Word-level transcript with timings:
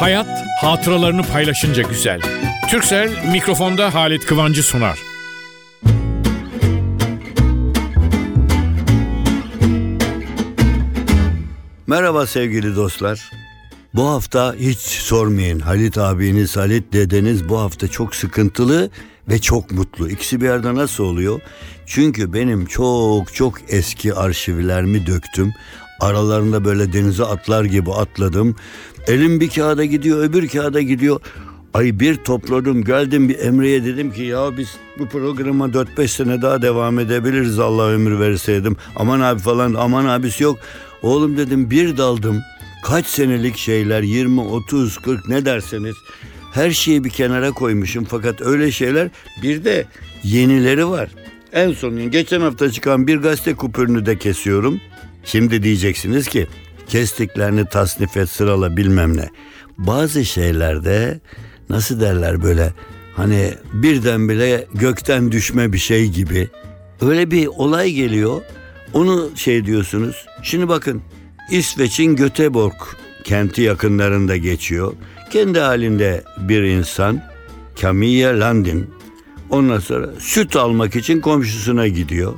Hayat 0.00 0.46
hatıralarını 0.60 1.22
paylaşınca 1.22 1.82
güzel. 1.82 2.20
Türksel 2.70 3.30
mikrofonda 3.32 3.94
Halit 3.94 4.26
Kıvancı 4.26 4.62
sunar. 4.62 4.98
Merhaba 11.86 12.26
sevgili 12.26 12.76
dostlar. 12.76 13.30
Bu 13.94 14.08
hafta 14.08 14.54
hiç 14.54 14.78
sormayın. 14.78 15.60
Halit 15.60 15.98
abiniz, 15.98 16.56
Halit 16.56 16.92
dedeniz 16.92 17.48
bu 17.48 17.58
hafta 17.58 17.88
çok 17.88 18.14
sıkıntılı 18.14 18.90
ve 19.28 19.38
çok 19.38 19.70
mutlu. 19.70 20.10
İkisi 20.10 20.40
bir 20.40 20.48
arada 20.48 20.74
nasıl 20.74 21.04
oluyor? 21.04 21.40
Çünkü 21.86 22.32
benim 22.32 22.66
çok 22.66 23.34
çok 23.34 23.54
eski 23.68 24.14
arşivlerimi 24.14 25.06
döktüm. 25.06 25.54
Aralarında 26.00 26.64
böyle 26.64 26.92
denize 26.92 27.24
atlar 27.24 27.64
gibi 27.64 27.92
atladım. 27.92 28.56
Elim 29.06 29.40
bir 29.40 29.50
kağıda 29.50 29.84
gidiyor, 29.84 30.24
öbür 30.24 30.48
kağıda 30.48 30.80
gidiyor. 30.80 31.20
Ay 31.74 32.00
bir 32.00 32.16
topladım 32.16 32.84
geldim 32.84 33.28
bir 33.28 33.38
Emre'ye 33.38 33.84
dedim 33.84 34.12
ki 34.12 34.22
ya 34.22 34.58
biz 34.58 34.76
bu 34.98 35.06
programa 35.06 35.66
4-5 35.66 36.08
sene 36.08 36.42
daha 36.42 36.62
devam 36.62 36.98
edebiliriz 36.98 37.58
Allah 37.58 37.88
ömür 37.88 38.20
verseydim. 38.20 38.76
Aman 38.96 39.20
abi 39.20 39.40
falan 39.40 39.74
aman 39.74 40.04
abisi 40.04 40.44
yok. 40.44 40.58
Oğlum 41.02 41.36
dedim 41.36 41.70
bir 41.70 41.96
daldım. 41.96 42.40
Kaç 42.84 43.06
senelik 43.06 43.56
şeyler 43.56 44.02
20, 44.02 44.40
30, 44.40 44.98
40 44.98 45.28
ne 45.28 45.44
derseniz 45.44 45.96
her 46.52 46.70
şeyi 46.70 47.04
bir 47.04 47.10
kenara 47.10 47.50
koymuşum 47.50 48.04
fakat 48.04 48.40
öyle 48.42 48.72
şeyler 48.72 49.08
bir 49.42 49.64
de 49.64 49.86
yenileri 50.22 50.88
var. 50.88 51.08
En 51.52 51.72
son 51.72 52.10
geçen 52.10 52.40
hafta 52.40 52.70
çıkan 52.70 53.06
bir 53.06 53.16
gazete 53.16 53.54
kupürünü 53.54 54.06
de 54.06 54.18
kesiyorum. 54.18 54.80
Şimdi 55.24 55.62
diyeceksiniz 55.62 56.28
ki 56.28 56.46
kestiklerini 56.90 57.64
tasnif 57.66 58.16
et 58.16 58.28
sırala 58.28 58.76
bilmem 58.76 59.16
ne. 59.16 59.28
Bazı 59.78 60.24
şeylerde 60.24 61.20
nasıl 61.68 62.00
derler 62.00 62.42
böyle 62.42 62.72
hani 63.16 63.54
birden 63.72 64.28
bile 64.28 64.66
gökten 64.74 65.32
düşme 65.32 65.72
bir 65.72 65.78
şey 65.78 66.08
gibi. 66.08 66.48
Öyle 67.00 67.30
bir 67.30 67.46
olay 67.46 67.92
geliyor. 67.92 68.42
Onu 68.92 69.30
şey 69.34 69.66
diyorsunuz. 69.66 70.26
Şimdi 70.42 70.68
bakın 70.68 71.02
İsveç'in 71.50 72.16
Göteborg 72.16 72.74
kenti 73.24 73.62
yakınlarında 73.62 74.36
geçiyor. 74.36 74.92
Kendi 75.30 75.60
halinde 75.60 76.24
bir 76.38 76.62
insan 76.62 77.22
Camilla 77.76 78.40
Landin 78.40 78.90
ondan 79.50 79.78
sonra 79.78 80.08
süt 80.18 80.56
almak 80.56 80.96
için 80.96 81.20
komşusuna 81.20 81.88
gidiyor. 81.88 82.34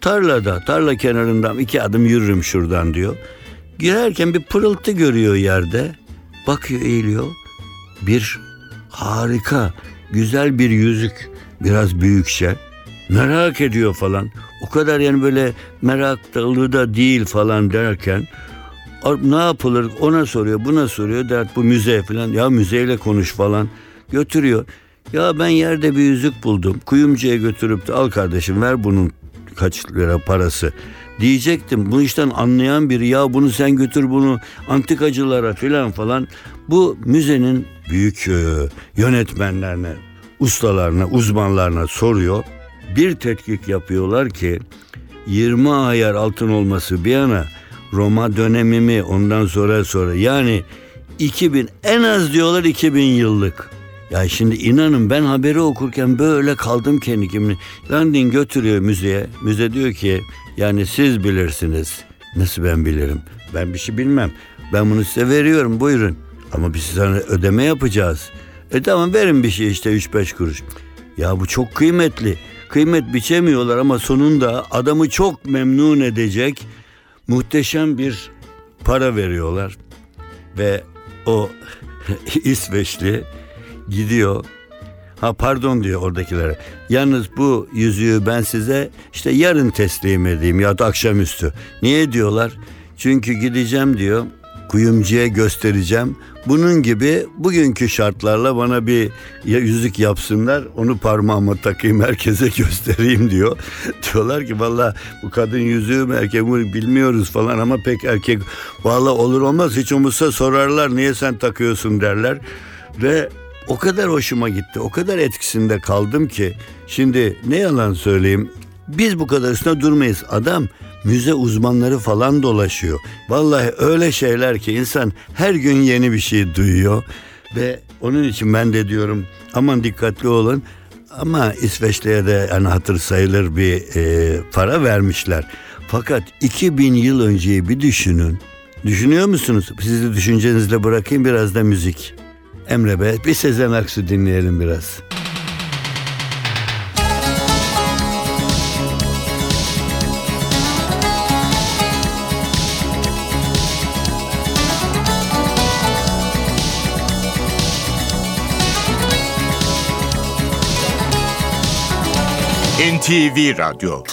Tarlada, 0.00 0.64
tarla 0.66 0.96
kenarından 0.96 1.58
iki 1.58 1.82
adım 1.82 2.06
yürürüm 2.06 2.44
şuradan 2.44 2.94
diyor. 2.94 3.16
Girerken 3.78 4.34
bir 4.34 4.42
pırıltı 4.42 4.92
görüyor 4.92 5.34
yerde. 5.34 5.94
Bakıyor 6.46 6.80
eğiliyor. 6.80 7.26
Bir 8.02 8.38
harika, 8.90 9.74
güzel 10.10 10.58
bir 10.58 10.70
yüzük. 10.70 11.30
Biraz 11.60 12.00
büyükçe. 12.00 12.56
Merak 13.08 13.60
ediyor 13.60 13.94
falan. 13.94 14.30
O 14.62 14.68
kadar 14.68 15.00
yani 15.00 15.22
böyle 15.22 15.52
meraklı 15.82 16.72
da 16.72 16.94
değil 16.94 17.24
falan 17.24 17.72
derken 17.72 18.26
ne 19.22 19.36
yapılır 19.36 19.90
ona 20.00 20.26
soruyor 20.26 20.64
buna 20.64 20.88
soruyor 20.88 21.28
dert 21.28 21.56
bu 21.56 21.64
müze 21.64 22.02
falan 22.02 22.28
ya 22.28 22.50
müzeyle 22.50 22.96
konuş 22.96 23.32
falan 23.32 23.68
götürüyor. 24.12 24.66
Ya 25.12 25.38
ben 25.38 25.48
yerde 25.48 25.96
bir 25.96 26.00
yüzük 26.00 26.44
buldum 26.44 26.80
kuyumcuya 26.86 27.36
götürüp 27.36 27.86
de 27.86 27.92
al 27.92 28.10
kardeşim 28.10 28.62
ver 28.62 28.84
bunun 28.84 29.12
kaç 29.56 29.92
lira 29.92 30.18
parası 30.18 30.72
diyecektim. 31.20 31.92
Bu 31.92 32.02
işten 32.02 32.30
anlayan 32.30 32.90
biri 32.90 33.08
ya 33.08 33.32
bunu 33.34 33.50
sen 33.50 33.76
götür 33.76 34.10
bunu 34.10 34.38
antikacılara 34.68 35.54
filan 35.54 35.92
falan. 35.92 36.28
Bu 36.68 36.98
müzenin 37.04 37.66
büyük 37.90 38.28
e, 38.28 38.42
yönetmenlerine, 38.96 39.92
ustalarına, 40.40 41.06
uzmanlarına 41.06 41.86
soruyor. 41.86 42.44
Bir 42.96 43.14
tetkik 43.14 43.68
yapıyorlar 43.68 44.30
ki 44.30 44.58
20 45.26 45.70
ayar 45.70 46.14
altın 46.14 46.48
olması 46.48 47.04
bir 47.04 47.10
yana 47.10 47.44
Roma 47.92 48.36
dönemi 48.36 48.80
mi 48.80 49.02
ondan 49.02 49.46
sonra 49.46 49.84
sonra 49.84 50.14
yani 50.14 50.62
2000 51.18 51.68
en 51.84 52.02
az 52.02 52.32
diyorlar 52.32 52.64
2000 52.64 53.02
yıllık. 53.02 53.70
Ya 54.10 54.28
şimdi 54.28 54.54
inanın 54.54 55.10
ben 55.10 55.22
haberi 55.22 55.60
okurken 55.60 56.18
böyle 56.18 56.56
kaldım 56.56 57.00
kendi 57.00 57.28
kimini. 57.28 57.56
Landin 57.90 58.30
götürüyor 58.30 58.78
müzeye. 58.78 59.26
Müze 59.42 59.72
diyor 59.72 59.92
ki 59.92 60.20
yani 60.58 60.86
siz 60.86 61.24
bilirsiniz. 61.24 62.00
Nasıl 62.36 62.64
ben 62.64 62.84
bilirim? 62.84 63.20
Ben 63.54 63.74
bir 63.74 63.78
şey 63.78 63.98
bilmem. 63.98 64.30
Ben 64.72 64.90
bunu 64.90 65.04
size 65.04 65.28
veriyorum 65.28 65.80
buyurun. 65.80 66.18
Ama 66.52 66.74
biz 66.74 66.82
sana 66.82 67.16
ödeme 67.16 67.64
yapacağız. 67.64 68.30
E 68.72 68.82
tamam 68.82 69.14
verin 69.14 69.42
bir 69.42 69.50
şey 69.50 69.70
işte 69.70 69.90
3-5 69.90 70.36
kuruş. 70.36 70.62
Ya 71.16 71.40
bu 71.40 71.46
çok 71.46 71.74
kıymetli. 71.74 72.38
Kıymet 72.68 73.14
biçemiyorlar 73.14 73.78
ama 73.78 73.98
sonunda 73.98 74.66
adamı 74.70 75.08
çok 75.08 75.44
memnun 75.44 76.00
edecek 76.00 76.66
muhteşem 77.28 77.98
bir 77.98 78.30
para 78.84 79.16
veriyorlar. 79.16 79.76
Ve 80.58 80.82
o 81.26 81.50
İsveçli 82.44 83.24
gidiyor. 83.88 84.44
Ha 85.20 85.32
pardon 85.32 85.84
diyor 85.84 86.02
oradakilere. 86.02 86.58
Yalnız 86.88 87.26
bu 87.36 87.68
yüzüğü 87.72 88.26
ben 88.26 88.42
size 88.42 88.90
işte 89.12 89.30
yarın 89.30 89.70
teslim 89.70 90.26
edeyim 90.26 90.60
ya 90.60 90.78
da 90.78 90.86
akşamüstü. 90.86 91.52
Niye 91.82 92.12
diyorlar? 92.12 92.52
Çünkü 92.96 93.32
gideceğim 93.32 93.98
diyor. 93.98 94.24
Kuyumcuya 94.68 95.26
göstereceğim. 95.26 96.16
Bunun 96.46 96.82
gibi 96.82 97.26
bugünkü 97.36 97.88
şartlarla 97.88 98.56
bana 98.56 98.86
bir 98.86 99.10
yüzük 99.44 99.98
yapsınlar. 99.98 100.64
Onu 100.76 100.98
parmağıma 100.98 101.56
takayım 101.56 102.02
herkese 102.02 102.48
göstereyim 102.48 103.30
diyor. 103.30 103.58
Diyorlar 104.12 104.46
ki 104.46 104.60
valla 104.60 104.94
bu 105.22 105.30
kadın 105.30 105.58
yüzüğü 105.58 106.06
mü 106.06 106.14
erkek 106.14 106.42
mi 106.42 106.74
bilmiyoruz 106.74 107.30
falan 107.30 107.58
ama 107.58 107.76
pek 107.84 108.04
erkek 108.04 108.38
valla 108.84 109.10
olur 109.10 109.40
olmaz 109.40 109.76
hiç 109.76 109.92
olmazsa 109.92 110.32
sorarlar 110.32 110.96
niye 110.96 111.14
sen 111.14 111.38
takıyorsun 111.38 112.00
derler. 112.00 112.38
Ve 113.02 113.28
o 113.68 113.78
kadar 113.78 114.10
hoşuma 114.10 114.48
gitti. 114.48 114.80
O 114.80 114.90
kadar 114.90 115.18
etkisinde 115.18 115.78
kaldım 115.78 116.28
ki 116.28 116.52
şimdi 116.86 117.36
ne 117.46 117.56
yalan 117.56 117.94
söyleyeyim 117.94 118.50
biz 118.88 119.18
bu 119.18 119.26
kadar 119.26 119.52
üstüne 119.52 119.80
durmayız. 119.80 120.24
Adam 120.30 120.66
müze 121.04 121.34
uzmanları 121.34 121.98
falan 121.98 122.42
dolaşıyor. 122.42 122.98
Vallahi 123.28 123.72
öyle 123.78 124.12
şeyler 124.12 124.58
ki 124.58 124.72
insan 124.72 125.12
her 125.34 125.54
gün 125.54 125.76
yeni 125.76 126.12
bir 126.12 126.18
şey 126.18 126.54
duyuyor. 126.54 127.04
Ve 127.56 127.80
onun 128.00 128.24
için 128.24 128.54
ben 128.54 128.72
de 128.72 128.88
diyorum 128.88 129.26
aman 129.54 129.84
dikkatli 129.84 130.28
olun. 130.28 130.62
Ama 131.10 131.52
İsveç'te 131.52 132.26
de 132.26 132.48
yani 132.50 132.68
hatır 132.68 132.98
sayılır 132.98 133.56
bir 133.56 133.96
e, 133.96 134.40
para 134.52 134.82
vermişler. 134.84 135.46
Fakat 135.88 136.22
2000 136.40 136.94
yıl 136.94 137.20
önceyi 137.20 137.68
bir 137.68 137.80
düşünün. 137.80 138.38
Düşünüyor 138.84 139.26
musunuz? 139.26 139.72
Sizi 139.80 140.12
düşüncenizle 140.12 140.84
bırakayım 140.84 141.24
biraz 141.24 141.54
da 141.54 141.64
müzik. 141.64 142.14
Emre 142.68 143.00
Bey 143.00 143.16
bir 143.24 143.34
Sezen 143.34 143.72
Aksu 143.72 144.08
dinleyelim 144.08 144.60
biraz. 144.60 145.00
NTV 162.78 163.58
Radyo 163.58 164.04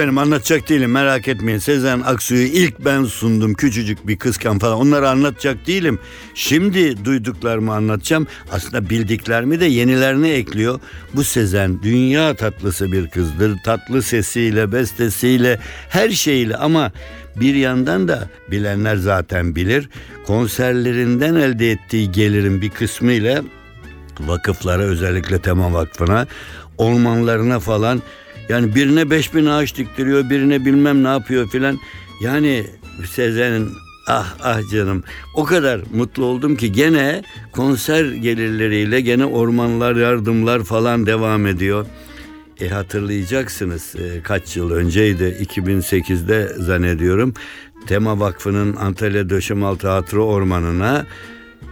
Efendim 0.00 0.18
anlatacak 0.18 0.68
değilim 0.68 0.90
merak 0.90 1.28
etmeyin. 1.28 1.58
Sezen 1.58 2.00
Aksu'yu 2.00 2.46
ilk 2.46 2.84
ben 2.84 3.04
sundum 3.04 3.54
küçücük 3.54 4.06
bir 4.06 4.16
kızken 4.16 4.58
falan. 4.58 4.78
Onları 4.78 5.08
anlatacak 5.08 5.66
değilim. 5.66 5.98
Şimdi 6.34 7.04
duyduklarımı 7.04 7.74
anlatacağım. 7.74 8.26
Aslında 8.52 8.90
bildiklerimi 8.90 9.60
de 9.60 9.66
yenilerini 9.66 10.28
ekliyor. 10.30 10.80
Bu 11.14 11.24
Sezen 11.24 11.82
dünya 11.82 12.34
tatlısı 12.34 12.92
bir 12.92 13.10
kızdır. 13.10 13.56
Tatlı 13.64 14.02
sesiyle, 14.02 14.72
bestesiyle, 14.72 15.60
her 15.88 16.10
şeyiyle 16.10 16.56
ama 16.56 16.92
bir 17.36 17.54
yandan 17.54 18.08
da 18.08 18.28
bilenler 18.50 18.96
zaten 18.96 19.56
bilir. 19.56 19.88
Konserlerinden 20.26 21.34
elde 21.34 21.70
ettiği 21.70 22.12
gelirin 22.12 22.62
bir 22.62 22.70
kısmı 22.70 23.12
ile 23.12 23.42
vakıflara 24.20 24.82
özellikle 24.82 25.38
Tema 25.38 25.72
Vakfı'na 25.72 26.26
ormanlarına 26.78 27.60
falan 27.60 28.02
yani 28.50 28.74
birine 28.74 29.10
beş 29.10 29.34
bin 29.34 29.46
ağaç 29.46 29.76
diktiriyor 29.76 30.30
birine 30.30 30.64
bilmem 30.64 31.04
ne 31.04 31.08
yapıyor 31.08 31.48
filan. 31.48 31.78
Yani 32.20 32.66
Sezen'in 33.10 33.68
ah 34.06 34.36
ah 34.42 34.70
canım 34.72 35.04
o 35.34 35.44
kadar 35.44 35.80
mutlu 35.94 36.24
oldum 36.24 36.56
ki 36.56 36.72
gene 36.72 37.22
konser 37.52 38.04
gelirleriyle 38.04 39.00
gene 39.00 39.24
ormanlar 39.24 39.96
yardımlar 39.96 40.64
falan 40.64 41.06
devam 41.06 41.46
ediyor. 41.46 41.86
E 42.60 42.68
hatırlayacaksınız 42.68 43.94
e, 43.96 44.22
kaç 44.22 44.56
yıl 44.56 44.70
önceydi? 44.70 45.36
2008'de 45.40 46.48
zannediyorum. 46.58 47.34
Tema 47.86 48.20
Vakfı'nın 48.20 48.76
Antalya 48.76 49.30
Döşemaltı 49.30 49.88
Hatırı 49.88 50.22
Ormanı'na 50.22 51.06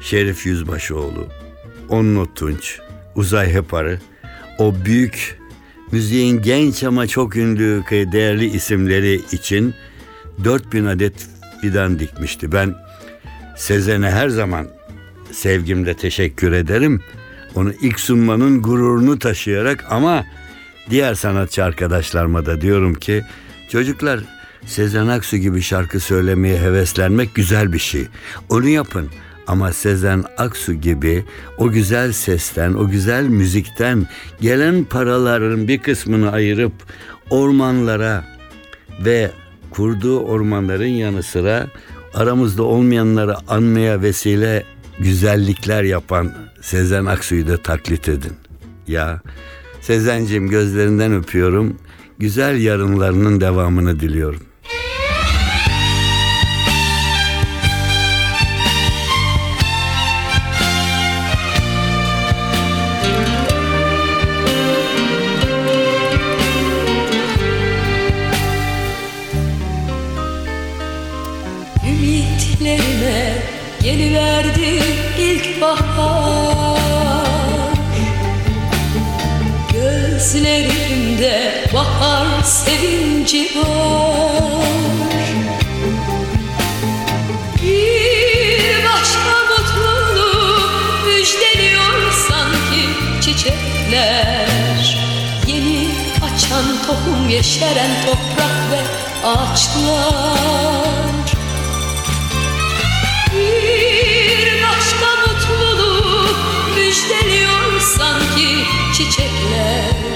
Şerif 0.00 0.46
Yüzbaşıoğlu, 0.46 1.28
Onno 1.88 2.26
Tunç, 2.34 2.78
Uzay 3.14 3.52
Heparı 3.52 3.98
o 4.58 4.74
büyük 4.84 5.38
müziğin 5.92 6.42
genç 6.42 6.84
ama 6.84 7.06
çok 7.06 7.36
ünlü 7.36 7.82
değerli 7.90 8.46
isimleri 8.46 9.20
için 9.32 9.74
4000 10.44 10.84
adet 10.84 11.26
fidan 11.60 11.98
dikmişti. 11.98 12.52
Ben 12.52 12.74
Sezen'e 13.56 14.10
her 14.10 14.28
zaman 14.28 14.66
sevgimle 15.32 15.94
teşekkür 15.94 16.52
ederim. 16.52 17.02
Onu 17.54 17.72
ilk 17.80 18.00
sunmanın 18.00 18.62
gururunu 18.62 19.18
taşıyarak 19.18 19.84
ama 19.90 20.24
diğer 20.90 21.14
sanatçı 21.14 21.64
arkadaşlarıma 21.64 22.46
da 22.46 22.60
diyorum 22.60 22.94
ki 22.94 23.24
çocuklar 23.68 24.20
Sezen 24.66 25.06
Aksu 25.06 25.36
gibi 25.36 25.62
şarkı 25.62 26.00
söylemeye 26.00 26.60
heveslenmek 26.60 27.34
güzel 27.34 27.72
bir 27.72 27.78
şey. 27.78 28.06
Onu 28.48 28.68
yapın. 28.68 29.10
Ama 29.48 29.72
Sezen 29.72 30.24
Aksu 30.38 30.72
gibi 30.72 31.24
o 31.58 31.70
güzel 31.70 32.12
sesten, 32.12 32.74
o 32.74 32.88
güzel 32.88 33.24
müzikten 33.24 34.06
gelen 34.40 34.84
paraların 34.84 35.68
bir 35.68 35.78
kısmını 35.78 36.32
ayırıp 36.32 36.72
ormanlara 37.30 38.24
ve 39.04 39.30
kurduğu 39.70 40.20
ormanların 40.20 40.86
yanı 40.86 41.22
sıra 41.22 41.66
aramızda 42.14 42.62
olmayanları 42.62 43.36
anmaya 43.48 44.02
vesile 44.02 44.64
güzellikler 44.98 45.82
yapan 45.82 46.32
Sezen 46.60 47.04
Aksu'yu 47.04 47.48
da 47.48 47.56
taklit 47.56 48.08
edin. 48.08 48.32
Ya 48.88 49.20
Sezen'cim 49.80 50.48
gözlerinden 50.48 51.12
öpüyorum. 51.14 51.76
Güzel 52.18 52.60
yarınlarının 52.60 53.40
devamını 53.40 54.00
diliyorum. 54.00 54.47
Bir 83.28 83.44
başka 88.84 89.36
mutluluk 89.50 90.72
müjdeliyor 91.06 92.12
sanki 92.28 92.82
çiçekler. 93.20 94.98
Yeni 95.46 95.88
açan 96.16 96.64
tohum 96.86 97.28
yeşeren 97.28 97.90
toprak 98.06 98.56
ve 98.70 98.80
ağaçlar. 99.28 101.26
Bir 103.32 104.62
başka 104.62 105.08
mutluluk 105.26 106.36
müjdeliyor 106.76 107.80
sanki 107.80 108.48
çiçekler 108.96 110.07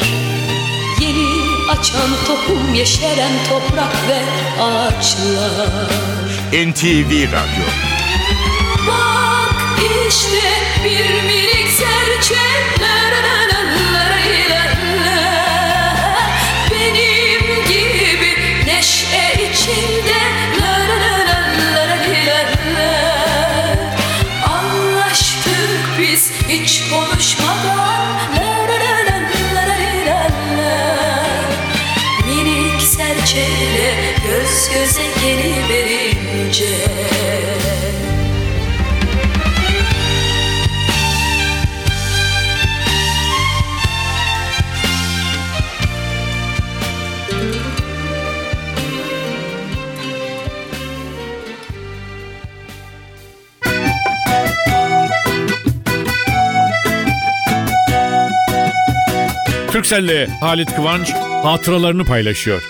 açan 1.82 2.10
tohum 2.26 2.74
yeşeren 2.74 3.32
toprak 3.48 3.94
ve 4.08 4.20
ağaçlar. 4.62 5.90
NTV 6.52 7.32
Radyo. 7.32 7.66
Bak 8.88 9.80
işte 10.08 10.40
Türkcell'le 59.82 60.26
Halit 60.40 60.76
Kıvanç 60.76 61.12
hatıralarını 61.42 62.04
paylaşıyor. 62.04 62.62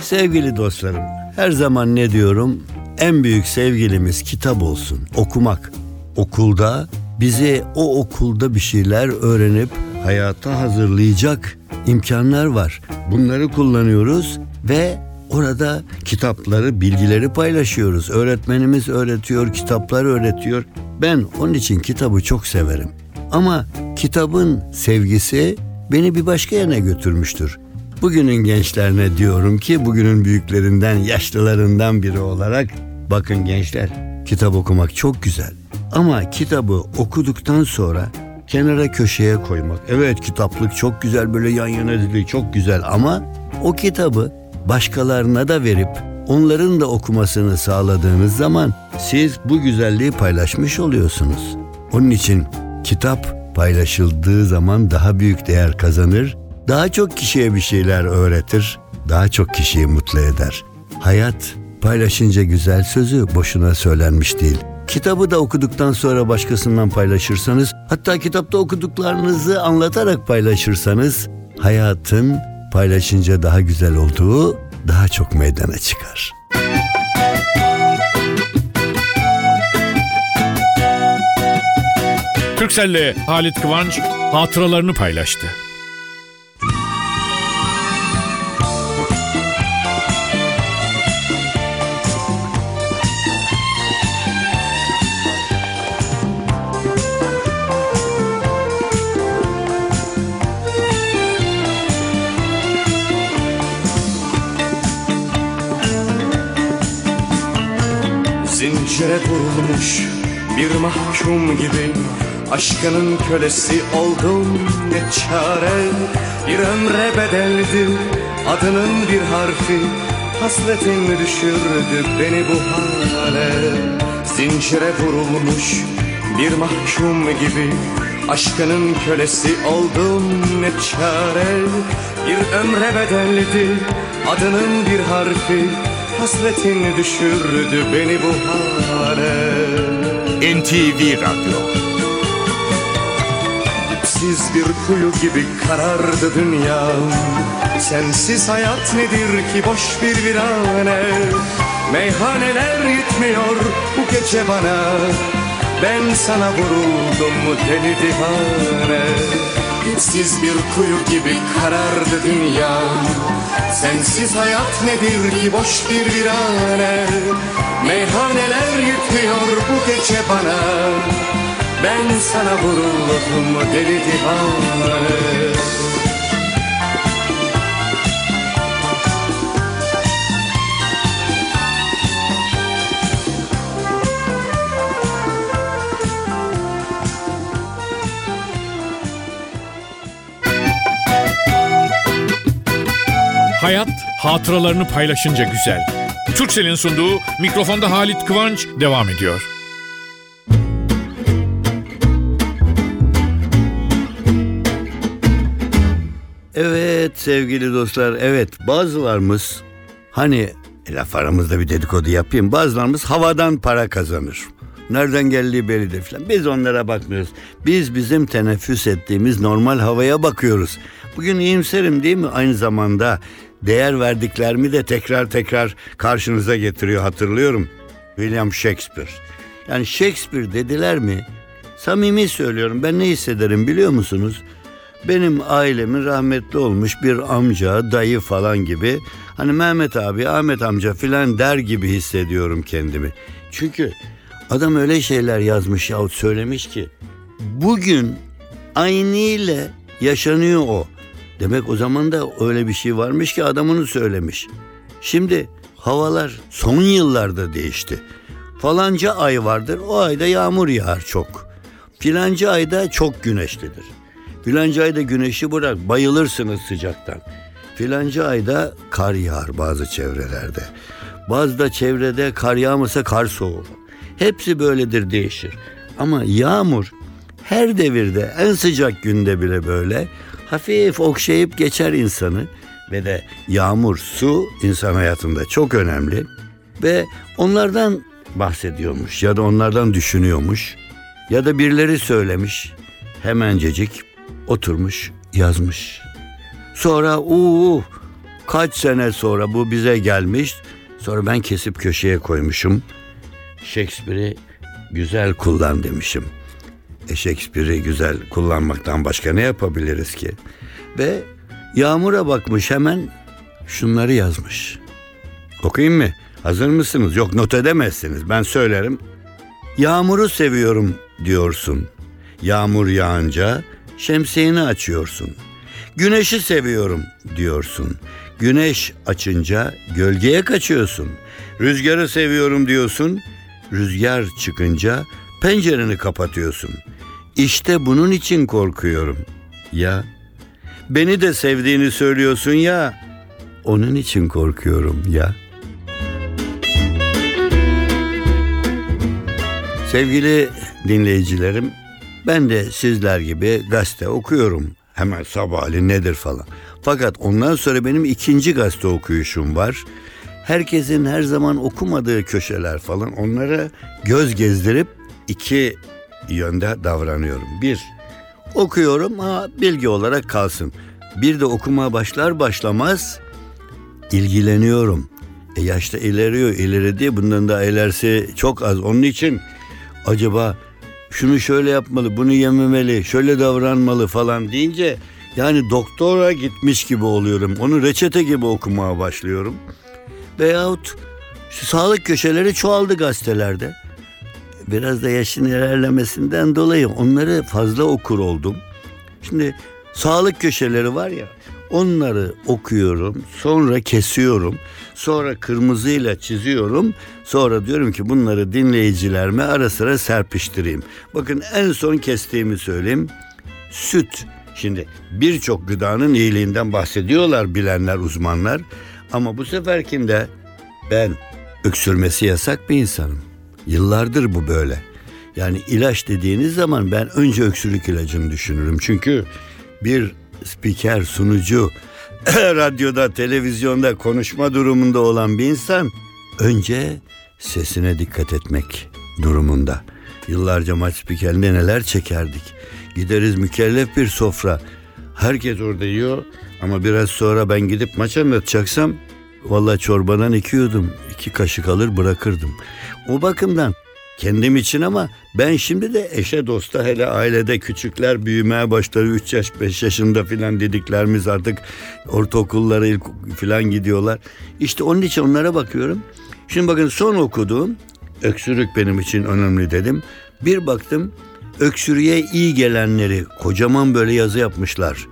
Sevgili 0.00 0.56
dostlarım, 0.56 1.02
her 1.36 1.50
zaman 1.50 1.96
ne 1.96 2.10
diyorum? 2.10 2.62
En 2.98 3.24
büyük 3.24 3.46
sevgilimiz 3.46 4.22
kitap 4.22 4.62
olsun, 4.62 5.08
okumak. 5.16 5.72
Okulda 6.16 6.88
bize 7.20 7.64
o 7.74 8.00
okulda 8.00 8.54
bir 8.54 8.60
şeyler 8.60 9.08
öğrenip 9.22 9.68
hayata 10.04 10.60
hazırlayacak 10.60 11.58
imkanlar 11.86 12.46
var. 12.46 12.80
Bunları 13.10 13.48
kullanıyoruz 13.48 14.38
ve 14.64 14.98
orada 15.30 15.82
kitapları, 16.04 16.80
bilgileri 16.80 17.32
paylaşıyoruz. 17.32 18.10
Öğretmenimiz 18.10 18.88
öğretiyor, 18.88 19.52
kitaplar 19.52 20.04
öğretiyor. 20.04 20.64
Ben 21.02 21.24
onun 21.40 21.54
için 21.54 21.80
kitabı 21.80 22.20
çok 22.20 22.46
severim. 22.46 22.90
Ama 23.32 23.66
kitabın 23.96 24.62
sevgisi 24.72 25.56
beni 25.92 26.14
bir 26.14 26.26
başka 26.26 26.56
yana 26.56 26.78
götürmüştür. 26.78 27.58
Bugünün 28.02 28.44
gençlerine 28.44 29.16
diyorum 29.16 29.58
ki 29.58 29.84
bugünün 29.84 30.24
büyüklerinden, 30.24 30.94
yaşlılarından 30.94 32.02
biri 32.02 32.18
olarak 32.18 32.68
bakın 33.10 33.44
gençler 33.44 33.88
kitap 34.26 34.54
okumak 34.54 34.96
çok 34.96 35.22
güzel. 35.22 35.52
Ama 35.92 36.30
kitabı 36.30 36.82
okuduktan 36.98 37.64
sonra 37.64 38.08
kenara 38.46 38.92
köşeye 38.92 39.42
koymak. 39.42 39.78
Evet 39.88 40.20
kitaplık 40.20 40.76
çok 40.76 41.02
güzel 41.02 41.34
böyle 41.34 41.50
yan 41.50 41.68
yana 41.68 41.98
dizili 41.98 42.26
çok 42.26 42.54
güzel 42.54 42.82
ama 42.84 43.22
o 43.62 43.72
kitabı 43.72 44.32
başkalarına 44.68 45.48
da 45.48 45.64
verip 45.64 45.88
onların 46.28 46.80
da 46.80 46.86
okumasını 46.86 47.56
sağladığınız 47.56 48.36
zaman 48.36 48.72
siz 48.98 49.38
bu 49.44 49.60
güzelliği 49.60 50.10
paylaşmış 50.10 50.78
oluyorsunuz. 50.80 51.56
Onun 51.92 52.10
için 52.10 52.44
kitap 52.86 53.26
paylaşıldığı 53.54 54.46
zaman 54.46 54.90
daha 54.90 55.18
büyük 55.18 55.46
değer 55.46 55.78
kazanır, 55.78 56.36
daha 56.68 56.88
çok 56.88 57.16
kişiye 57.16 57.54
bir 57.54 57.60
şeyler 57.60 58.04
öğretir, 58.04 58.78
daha 59.08 59.28
çok 59.28 59.54
kişiyi 59.54 59.86
mutlu 59.86 60.20
eder. 60.20 60.64
Hayat 61.00 61.54
paylaşınca 61.80 62.42
güzel 62.42 62.84
sözü 62.84 63.26
boşuna 63.34 63.74
söylenmiş 63.74 64.40
değil. 64.40 64.58
Kitabı 64.86 65.30
da 65.30 65.38
okuduktan 65.38 65.92
sonra 65.92 66.28
başkasından 66.28 66.90
paylaşırsanız, 66.90 67.72
hatta 67.88 68.18
kitapta 68.18 68.58
okuduklarınızı 68.58 69.62
anlatarak 69.62 70.26
paylaşırsanız 70.26 71.28
hayatın 71.58 72.36
paylaşınca 72.72 73.42
daha 73.42 73.60
güzel 73.60 73.96
olduğu 73.96 74.56
daha 74.88 75.08
çok 75.08 75.34
meydana 75.34 75.78
çıkar. 75.78 76.32
Türkcell'le 82.56 83.14
Halit 83.26 83.60
Kıvanç 83.60 84.00
hatıralarını 84.32 84.94
paylaştı. 84.94 85.46
Zincire 108.46 109.18
vurulmuş 109.28 110.02
bir 110.56 110.74
mahkum 110.74 111.56
gibi 111.56 111.92
Aşkının 112.50 113.16
kölesi 113.28 113.82
oldum 113.96 114.58
ne 114.92 114.98
çare? 114.98 115.78
Bir 116.48 116.58
ömre 116.58 117.10
bedeldi 117.16 117.98
adının 118.48 119.08
bir 119.12 119.20
harfi. 119.20 119.80
Hasretin 120.40 121.18
düşürdü 121.18 122.08
beni 122.20 122.44
bu 122.48 122.60
hale. 123.16 123.50
Zincire 124.24 124.92
vurulmuş 125.00 125.84
bir 126.38 126.52
mahkum 126.52 127.24
gibi. 127.24 127.72
Aşkının 128.28 128.94
kölesi 129.06 129.48
oldum 129.66 130.42
ne 130.60 130.70
çare? 130.70 131.60
Bir 132.26 132.58
ömre 132.58 132.94
bedeldi 132.94 133.68
adının 134.28 134.86
bir 134.86 135.00
harfi. 135.00 135.70
Hasretin 136.18 136.96
düşürdü 136.96 137.84
beni 137.92 138.18
bu 138.22 138.32
hale. 138.48 139.46
NTV 140.54 141.22
Radyo 141.22 141.95
Siz 144.20 144.54
bir 144.54 144.64
kuyu 144.86 145.12
gibi 145.12 145.46
karardı 145.68 146.34
dünyam 146.34 147.12
Sensiz 147.80 148.48
hayat 148.48 148.94
nedir 148.94 149.52
ki 149.52 149.68
boş 149.68 150.02
bir 150.02 150.24
virane? 150.24 151.02
Meyhaneler 151.92 152.84
yetmiyor 152.84 153.56
bu 153.96 154.12
gece 154.12 154.48
bana. 154.48 154.84
Ben 155.82 156.14
sana 156.14 156.50
vuruldum 156.52 157.58
deli 157.68 157.96
divane? 157.96 159.04
Siz 159.98 160.42
bir 160.42 160.54
kuyu 160.74 160.98
gibi 161.10 161.36
karardı 161.60 162.22
dünyam 162.24 163.06
Sensiz 163.72 164.36
hayat 164.36 164.82
nedir 164.84 165.30
ki 165.40 165.52
boş 165.52 165.90
bir 165.90 166.14
virane? 166.14 167.06
Meyhaneler 167.86 168.78
yetmiyor 168.78 169.56
bu 169.56 169.86
gece 169.86 170.18
bana 170.28 170.56
ben 171.84 172.18
sana 172.18 172.54
vuruldum 172.62 173.70
deli 173.74 174.00
divane 174.00 174.76
Hayat 193.60 193.88
hatıralarını 194.18 194.88
paylaşınca 194.88 195.44
güzel. 195.44 195.80
Türkcell'in 196.36 196.74
sunduğu 196.74 197.20
mikrofonda 197.40 197.90
Halit 197.90 198.24
Kıvanç 198.24 198.66
devam 198.80 199.08
ediyor. 199.08 199.55
Sevgili 207.26 207.72
dostlar 207.72 208.16
evet 208.20 208.48
bazılarımız 208.66 209.62
hani 210.10 210.50
laf 210.90 211.16
aramızda 211.16 211.60
bir 211.60 211.68
dedikodu 211.68 212.10
yapayım 212.10 212.52
bazılarımız 212.52 213.04
havadan 213.04 213.56
para 213.56 213.88
kazanır. 213.88 214.40
Nereden 214.90 215.30
geldiği 215.30 215.68
bellidir 215.68 216.02
falan. 216.02 216.28
Biz 216.28 216.46
onlara 216.46 216.88
bakmıyoruz. 216.88 217.28
Biz 217.66 217.94
bizim 217.94 218.26
teneffüs 218.26 218.86
ettiğimiz 218.86 219.40
normal 219.40 219.78
havaya 219.78 220.22
bakıyoruz. 220.22 220.78
Bugün 221.16 221.38
iyimserim 221.38 222.02
değil 222.02 222.16
mi? 222.16 222.28
Aynı 222.28 222.54
zamanda 222.54 223.20
değer 223.62 224.00
verdiklerimi 224.00 224.72
de 224.72 224.82
tekrar 224.82 225.30
tekrar 225.30 225.76
karşınıza 225.96 226.56
getiriyor 226.56 227.02
hatırlıyorum. 227.02 227.68
William 228.16 228.52
Shakespeare. 228.52 229.10
Yani 229.68 229.86
Shakespeare 229.86 230.52
dediler 230.52 230.98
mi? 230.98 231.26
Samimi 231.76 232.28
söylüyorum 232.28 232.82
ben 232.82 232.98
ne 232.98 233.04
hissederim 233.04 233.66
biliyor 233.66 233.90
musunuz? 233.90 234.42
Benim 235.08 235.40
ailemin 235.48 236.04
rahmetli 236.04 236.58
olmuş 236.58 236.96
bir 237.02 237.34
amca, 237.34 237.92
dayı 237.92 238.20
falan 238.20 238.58
gibi 238.58 238.98
hani 239.36 239.52
Mehmet 239.52 239.96
abi, 239.96 240.28
Ahmet 240.28 240.62
amca 240.62 240.94
filan 240.94 241.38
der 241.38 241.58
gibi 241.58 241.88
hissediyorum 241.88 242.62
kendimi. 242.62 243.12
Çünkü 243.50 243.92
adam 244.50 244.76
öyle 244.76 245.00
şeyler 245.00 245.38
yazmış 245.38 245.90
yahut 245.90 246.12
söylemiş 246.12 246.66
ki 246.66 246.88
bugün 247.40 248.16
aynıyla 248.74 249.68
yaşanıyor 250.00 250.60
o. 250.68 250.86
Demek 251.40 251.68
o 251.68 251.76
zaman 251.76 252.12
da 252.12 252.26
öyle 252.40 252.68
bir 252.68 252.72
şey 252.72 252.96
varmış 252.96 253.34
ki 253.34 253.44
adam 253.44 253.70
onu 253.70 253.86
söylemiş. 253.86 254.46
Şimdi 255.00 255.48
havalar 255.76 256.40
son 256.50 256.82
yıllarda 256.82 257.54
değişti. 257.54 258.00
Falanca 258.60 259.12
ay 259.12 259.44
vardır 259.44 259.80
o 259.88 259.98
ayda 259.98 260.26
yağmur 260.26 260.68
yağar 260.68 261.00
çok. 261.06 261.48
Filanca 261.98 262.50
ayda 262.50 262.90
çok 262.90 263.22
güneşlidir. 263.22 263.84
Filanca 264.46 264.82
ayda 264.82 265.02
güneşi 265.02 265.52
bırak 265.52 265.76
bayılırsınız 265.88 266.60
sıcaktan. 266.60 267.20
Filanca 267.76 268.26
ayda 268.26 268.74
kar 268.90 269.14
yağar 269.14 269.58
bazı 269.58 269.86
çevrelerde. 269.86 270.62
Bazı 271.30 271.58
da 271.58 271.70
çevrede 271.70 272.32
kar 272.34 272.56
yağmasa 272.56 273.04
kar 273.04 273.26
soğur. 273.26 273.64
Hepsi 274.16 274.58
böyledir 274.58 275.10
değişir. 275.10 275.54
Ama 275.98 276.22
yağmur 276.26 276.92
her 277.42 277.78
devirde 277.78 278.34
en 278.38 278.52
sıcak 278.52 279.02
günde 279.02 279.40
bile 279.40 279.66
böyle 279.66 280.08
hafif 280.50 281.00
okşayıp 281.00 281.58
geçer 281.58 281.92
insanı 281.92 282.44
ve 282.92 283.04
de 283.04 283.24
yağmur, 283.48 283.96
su 283.96 284.44
insan 284.62 284.94
hayatında 284.94 285.44
çok 285.44 285.74
önemli 285.74 286.24
ve 286.82 287.04
onlardan 287.38 288.00
bahsediyormuş 288.34 289.22
ya 289.22 289.36
da 289.36 289.42
onlardan 289.42 289.94
düşünüyormuş 289.94 290.76
ya 291.30 291.44
da 291.44 291.58
birileri 291.58 291.98
söylemiş 291.98 292.72
hemencecik 293.22 294.06
oturmuş 294.46 295.12
yazmış. 295.32 296.00
Sonra 296.74 297.18
uuu 297.18 297.84
kaç 298.46 298.74
sene 298.74 299.12
sonra 299.12 299.52
bu 299.52 299.70
bize 299.70 299.98
gelmiş. 299.98 300.54
Sonra 300.98 301.26
ben 301.26 301.40
kesip 301.40 301.78
köşeye 301.78 302.18
koymuşum. 302.18 302.82
Shakespeare'i 303.64 304.36
güzel 304.90 305.34
kullan 305.34 305.82
demişim. 305.82 306.24
E 307.08 307.16
Shakespeare'i 307.16 307.82
güzel 307.82 308.16
kullanmaktan 308.30 309.04
başka 309.04 309.32
ne 309.32 309.42
yapabiliriz 309.42 310.14
ki? 310.14 310.30
Ve 310.98 311.22
Yağmur'a 311.74 312.26
bakmış 312.26 312.70
hemen 312.70 313.08
şunları 313.66 314.12
yazmış. 314.12 314.78
Okuyayım 315.62 315.96
mı? 315.96 316.08
Hazır 316.42 316.68
mısınız? 316.68 317.16
Yok 317.16 317.34
not 317.34 317.54
edemezsiniz. 317.54 318.28
Ben 318.28 318.42
söylerim. 318.42 318.98
Yağmuru 319.78 320.28
seviyorum 320.28 320.94
diyorsun. 321.24 321.88
Yağmur 322.42 322.86
yağınca 322.86 323.62
şemsiyeni 323.98 324.60
açıyorsun. 324.60 325.30
Güneşi 325.96 326.40
seviyorum 326.40 327.02
diyorsun. 327.36 327.96
Güneş 328.38 328.92
açınca 329.06 329.74
gölgeye 329.96 330.42
kaçıyorsun. 330.42 331.08
Rüzgarı 331.60 332.08
seviyorum 332.08 332.68
diyorsun. 332.68 333.20
Rüzgar 333.72 334.24
çıkınca 334.40 335.04
pencereni 335.42 335.96
kapatıyorsun. 335.96 336.70
İşte 337.36 337.86
bunun 337.86 338.10
için 338.10 338.46
korkuyorum. 338.46 339.18
Ya 339.72 340.04
beni 340.90 341.20
de 341.20 341.34
sevdiğini 341.34 341.90
söylüyorsun 341.90 342.52
ya. 342.52 343.06
Onun 343.64 343.94
için 343.94 344.28
korkuyorum 344.28 345.02
ya. 345.10 345.34
Sevgili 349.92 350.48
dinleyicilerim, 350.88 351.70
ben 352.26 352.50
de 352.50 352.70
sizler 352.70 353.20
gibi 353.20 353.62
gazete 353.70 354.08
okuyorum. 354.08 354.70
Hemen 354.94 355.22
sabahleyin 355.22 355.88
nedir 355.88 356.14
falan. 356.14 356.46
Fakat 356.82 357.16
ondan 357.20 357.56
sonra 357.56 357.84
benim 357.84 358.04
ikinci 358.04 358.54
gazete 358.54 358.88
okuyuşum 358.88 359.56
var. 359.56 359.84
Herkesin 360.44 361.04
her 361.04 361.22
zaman 361.22 361.64
okumadığı 361.64 362.24
köşeler 362.24 362.78
falan 362.78 363.12
onlara 363.12 363.70
göz 364.04 364.34
gezdirip 364.34 364.88
iki 365.28 365.76
yönde 366.28 366.76
davranıyorum. 366.84 367.48
Bir, 367.62 367.80
okuyorum 368.54 369.20
ama 369.20 369.48
bilgi 369.60 369.88
olarak 369.88 370.28
kalsın. 370.28 370.72
Bir 371.16 371.40
de 371.40 371.44
okuma 371.44 371.92
başlar 371.92 372.38
başlamaz 372.38 373.20
ilgileniyorum. 374.12 375.10
E 375.56 375.62
yaşta 375.62 375.98
ileriyor 375.98 376.50
ileride 376.50 377.16
bundan 377.16 377.48
da 377.48 377.64
ilerisi 377.64 378.30
çok 378.36 378.62
az. 378.62 378.80
Onun 378.80 379.02
için 379.02 379.40
acaba 380.06 380.56
şunu 381.10 381.40
şöyle 381.40 381.70
yapmalı, 381.70 382.16
bunu 382.16 382.32
yememeli, 382.32 383.04
şöyle 383.04 383.38
davranmalı 383.38 384.06
falan 384.06 384.52
deyince 384.52 384.96
yani 385.36 385.70
doktora 385.70 386.32
gitmiş 386.32 386.84
gibi 386.84 387.04
oluyorum. 387.04 387.56
Onu 387.60 387.82
reçete 387.82 388.22
gibi 388.22 388.46
okumaya 388.46 388.98
başlıyorum. 388.98 389.54
Veyahut 390.40 390.96
şu 391.50 391.66
sağlık 391.66 392.04
köşeleri 392.04 392.54
çoğaldı 392.54 392.96
gazetelerde. 392.96 393.74
Biraz 394.68 395.02
da 395.02 395.10
yaşın 395.10 395.44
ilerlemesinden 395.44 396.56
dolayı 396.56 396.88
onları 396.88 397.42
fazla 397.42 397.84
okur 397.84 398.18
oldum. 398.18 398.56
Şimdi 399.22 399.56
sağlık 399.94 400.40
köşeleri 400.40 400.94
var 400.94 401.10
ya 401.10 401.26
onları 401.70 402.34
okuyorum 402.46 403.22
sonra 403.36 403.80
kesiyorum 403.80 404.58
sonra 404.96 405.40
kırmızıyla 405.40 406.18
çiziyorum 406.18 406.94
sonra 407.24 407.66
diyorum 407.66 407.92
ki 407.92 408.08
bunları 408.08 408.52
dinleyicilerime 408.52 409.42
ara 409.42 409.70
sıra 409.70 409.98
serpiştireyim. 409.98 410.82
Bakın 411.14 411.42
en 411.54 411.72
son 411.72 411.96
kestiğimi 411.96 412.58
söyleyeyim 412.58 413.08
süt 413.70 414.26
Şimdi 414.56 414.86
birçok 415.10 415.68
gıdanın 415.68 416.14
iyiliğinden 416.14 416.72
bahsediyorlar 416.72 417.54
bilenler, 417.54 417.96
uzmanlar. 417.96 418.62
Ama 419.12 419.36
bu 419.36 419.44
seferkinde 419.44 420.26
ben 420.90 421.12
öksürmesi 421.64 422.26
yasak 422.26 422.70
bir 422.70 422.76
insanım. 422.76 423.22
Yıllardır 423.66 424.34
bu 424.34 424.48
böyle. 424.48 424.82
Yani 425.36 425.60
ilaç 425.68 426.08
dediğiniz 426.08 426.54
zaman 426.54 426.92
ben 426.92 427.08
önce 427.16 427.42
öksürük 427.42 427.88
ilacını 427.88 428.30
düşünürüm. 428.30 428.78
Çünkü 428.80 429.24
bir 429.84 430.12
spiker, 430.44 431.02
sunucu, 431.02 431.70
radyoda, 432.36 433.10
televizyonda 433.10 433.94
konuşma 433.94 434.54
durumunda 434.54 434.98
olan 434.98 435.38
bir 435.38 435.44
insan 435.44 435.90
önce 436.38 437.00
sesine 437.38 437.98
dikkat 437.98 438.32
etmek 438.32 438.88
durumunda. 439.22 439.84
Yıllarca 440.28 440.76
maç 440.76 440.94
spikerinde 440.94 441.54
neler 441.54 441.82
çekerdik. 441.82 442.42
Gideriz 442.94 443.34
mükellef 443.34 443.96
bir 443.96 444.06
sofra. 444.06 444.60
Herkes 445.14 445.60
orada 445.60 445.84
yiyor 445.84 446.24
ama 446.62 446.84
biraz 446.84 447.10
sonra 447.10 447.48
ben 447.48 447.60
gidip 447.60 447.88
maç 447.98 448.16
anlatacaksam 448.16 448.94
Valla 449.50 449.78
çorbadan 449.78 450.32
iki 450.32 450.56
yudum, 450.56 450.92
iki 451.12 451.30
kaşık 451.30 451.68
alır 451.68 451.96
bırakırdım. 451.96 452.50
O 453.08 453.22
bakımdan 453.22 453.74
kendim 454.18 454.56
için 454.56 454.80
ama 454.80 455.08
ben 455.34 455.56
şimdi 455.56 455.94
de 455.94 456.08
eşe 456.12 456.46
dosta 456.46 456.84
hele 456.84 457.06
ailede 457.06 457.58
küçükler 457.58 458.26
büyümeye 458.26 458.70
başladı. 458.70 459.06
3 459.06 459.32
yaş 459.32 459.60
5 459.60 459.82
yaşında 459.82 460.24
filan 460.24 460.60
dediklerimiz 460.60 461.28
artık 461.28 461.58
ortaokullara 462.08 462.86
ilk 462.86 463.02
filan 463.36 463.64
gidiyorlar. 463.64 464.18
İşte 464.60 464.84
onun 464.84 465.02
için 465.02 465.22
onlara 465.22 465.54
bakıyorum. 465.54 466.02
Şimdi 466.48 466.68
bakın 466.68 466.88
son 466.88 467.16
okuduğum 467.16 467.76
öksürük 468.22 468.68
benim 468.76 469.00
için 469.00 469.24
önemli 469.24 469.70
dedim. 469.70 470.02
Bir 470.40 470.66
baktım 470.66 471.12
öksürüğe 471.60 472.20
iyi 472.32 472.54
gelenleri 472.54 473.24
kocaman 473.38 473.94
böyle 473.94 474.12
yazı 474.12 474.38
yapmışlar. 474.38 475.06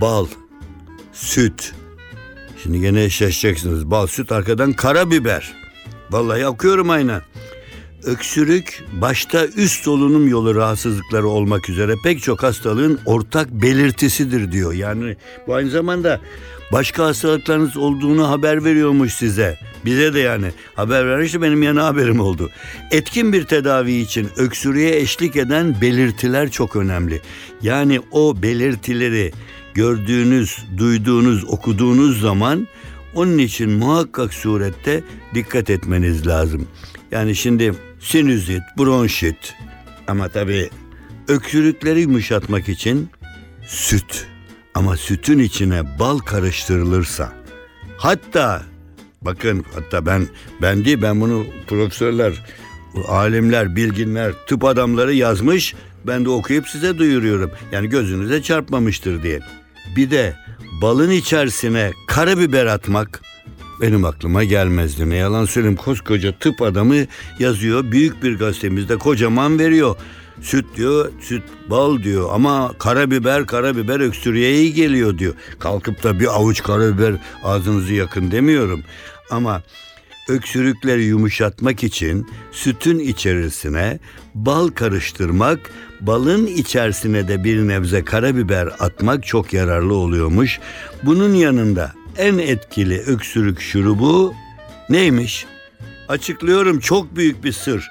Bal, 0.00 0.26
süt, 1.12 1.72
Şimdi 2.62 2.80
gene 2.80 3.10
şaşacaksınız. 3.10 3.90
Bal, 3.90 4.06
süt 4.06 4.32
arkadan 4.32 4.72
karabiber. 4.72 5.54
Vallahi 6.10 6.46
okuyorum 6.46 6.90
aynen. 6.90 7.22
Öksürük 8.06 8.84
başta 8.92 9.46
üst 9.46 9.84
solunum 9.84 10.28
yolu 10.28 10.54
rahatsızlıkları 10.54 11.28
olmak 11.28 11.68
üzere 11.68 11.94
pek 12.04 12.22
çok 12.22 12.42
hastalığın 12.42 13.00
ortak 13.06 13.50
belirtisidir 13.50 14.52
diyor. 14.52 14.72
Yani 14.72 15.16
bu 15.46 15.54
aynı 15.54 15.70
zamanda 15.70 16.20
başka 16.72 17.04
hastalıklarınız 17.04 17.76
olduğunu 17.76 18.28
haber 18.28 18.64
veriyormuş 18.64 19.12
size. 19.12 19.58
Bize 19.84 20.14
de 20.14 20.20
yani 20.20 20.46
haber 20.74 21.08
vermişti 21.08 21.42
benim 21.42 21.62
yana 21.62 21.84
haberim 21.84 22.20
oldu. 22.20 22.50
Etkin 22.90 23.32
bir 23.32 23.44
tedavi 23.44 23.92
için 23.92 24.28
öksürüğe 24.36 24.96
eşlik 24.96 25.36
eden 25.36 25.80
belirtiler 25.80 26.50
çok 26.50 26.76
önemli. 26.76 27.20
Yani 27.62 28.00
o 28.10 28.42
belirtileri 28.42 29.32
gördüğünüz, 29.74 30.58
duyduğunuz, 30.78 31.44
okuduğunuz 31.44 32.20
zaman 32.20 32.68
onun 33.16 33.38
için 33.38 33.70
muhakkak 33.70 34.34
surette 34.34 35.02
dikkat 35.34 35.70
etmeniz 35.70 36.26
lazım. 36.26 36.68
Yani 37.10 37.36
şimdi 37.36 37.74
sinüzit, 38.00 38.62
bronşit 38.78 39.54
ama 40.08 40.28
tabii 40.28 40.70
öksürükleri 41.28 42.00
yumuşatmak 42.00 42.68
için 42.68 43.10
süt 43.66 44.26
ama 44.74 44.96
sütün 44.96 45.38
içine 45.38 45.98
bal 45.98 46.18
karıştırılırsa 46.18 47.32
hatta 47.96 48.62
bakın 49.22 49.64
hatta 49.74 50.06
ben 50.06 50.26
ben 50.62 50.84
değil 50.84 51.02
ben 51.02 51.20
bunu 51.20 51.46
profesörler 51.66 52.44
alimler, 53.08 53.76
bilginler, 53.76 54.32
tıp 54.46 54.64
adamları 54.64 55.14
yazmış. 55.14 55.74
Ben 56.06 56.24
de 56.24 56.28
okuyup 56.30 56.68
size 56.68 56.98
duyuruyorum. 56.98 57.50
Yani 57.72 57.88
gözünüze 57.88 58.42
çarpmamıştır 58.42 59.22
diye. 59.22 59.40
Bir 59.96 60.10
de 60.10 60.36
balın 60.82 61.10
içerisine 61.10 61.92
karabiber 62.06 62.66
atmak 62.66 63.22
benim 63.80 64.04
aklıma 64.04 64.44
gelmezdi. 64.44 65.10
Ne 65.10 65.16
yalan 65.16 65.44
söyleyeyim 65.44 65.76
koskoca 65.76 66.38
tıp 66.38 66.62
adamı 66.62 66.96
yazıyor. 67.38 67.92
Büyük 67.92 68.22
bir 68.22 68.38
gazetemizde 68.38 68.96
kocaman 68.96 69.58
veriyor. 69.58 69.96
Süt 70.42 70.66
diyor, 70.76 71.12
süt 71.20 71.42
bal 71.70 72.02
diyor 72.02 72.28
ama 72.32 72.72
karabiber 72.78 73.46
karabiber 73.46 74.00
öksürüğe 74.00 74.54
iyi 74.54 74.74
geliyor 74.74 75.18
diyor. 75.18 75.34
Kalkıp 75.58 76.02
da 76.02 76.20
bir 76.20 76.26
avuç 76.26 76.62
karabiber 76.62 77.14
ağzınızı 77.44 77.94
yakın 77.94 78.30
demiyorum. 78.30 78.82
Ama 79.30 79.62
öksürükleri 80.28 81.04
yumuşatmak 81.04 81.84
için 81.84 82.28
sütün 82.52 82.98
içerisine 82.98 83.98
bal 84.34 84.68
karıştırmak, 84.68 85.70
balın 86.00 86.46
içerisine 86.46 87.28
de 87.28 87.44
bir 87.44 87.68
nebze 87.68 88.04
karabiber 88.04 88.68
atmak 88.78 89.26
çok 89.26 89.52
yararlı 89.52 89.94
oluyormuş. 89.94 90.60
Bunun 91.02 91.34
yanında 91.34 91.92
en 92.18 92.38
etkili 92.38 92.98
öksürük 92.98 93.60
şurubu 93.60 94.34
neymiş? 94.88 95.46
Açıklıyorum 96.08 96.80
çok 96.80 97.16
büyük 97.16 97.44
bir 97.44 97.52
sır. 97.52 97.88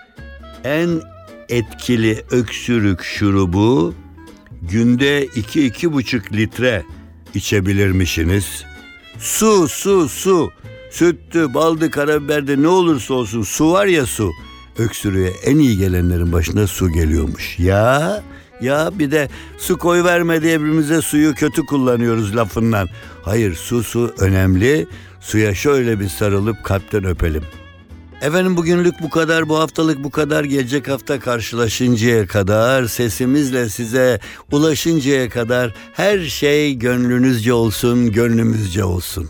En 0.64 1.02
etkili 1.50 2.24
öksürük 2.32 3.04
şurubu 3.04 3.94
günde 4.62 5.26
2-2,5 5.26 6.34
litre 6.34 6.84
içebilirmişsiniz. 7.34 8.64
Su, 9.20 9.68
su, 9.68 10.10
su. 10.10 10.52
Süttü, 10.92 11.54
baldı, 11.54 11.92
karabiberdi 11.92 12.64
ne 12.64 12.68
olursa 12.68 13.14
olsun 13.14 13.44
su 13.44 13.72
var 13.72 13.86
ya 13.86 14.06
su. 14.06 14.32
Öksürüğe 14.78 15.30
en 15.30 15.58
iyi 15.58 15.78
gelenlerin 15.78 16.34
başına 16.34 16.68
su 16.68 16.92
geliyormuş. 16.92 17.60
Ya 17.60 18.24
ya 18.62 18.92
bir 19.00 19.12
de 19.12 19.30
su 19.58 19.78
koy 19.78 20.04
verme 20.04 20.42
birbirimize 20.42 21.02
suyu 21.02 21.36
kötü 21.36 21.66
kullanıyoruz 21.66 22.36
lafından. 22.36 22.88
Hayır 23.24 23.56
su 23.56 23.84
su 23.84 24.14
önemli. 24.20 24.88
Suya 25.22 25.56
şöyle 25.56 26.00
bir 26.00 26.10
sarılıp 26.10 26.64
kalpten 26.64 27.04
öpelim. 27.04 27.44
Efendim 28.22 28.58
bugünlük 28.58 29.02
bu 29.02 29.10
kadar, 29.10 29.50
bu 29.50 29.60
haftalık 29.60 30.04
bu 30.04 30.12
kadar. 30.12 30.44
Gelecek 30.44 30.88
hafta 30.88 31.20
karşılaşıncaya 31.20 32.28
kadar, 32.28 32.86
sesimizle 32.86 33.70
size 33.70 34.20
ulaşıncaya 34.52 35.30
kadar 35.30 35.74
her 35.94 36.20
şey 36.20 36.74
gönlünüzce 36.74 37.54
olsun, 37.54 38.12
gönlümüzce 38.12 38.84
olsun. 38.84 39.30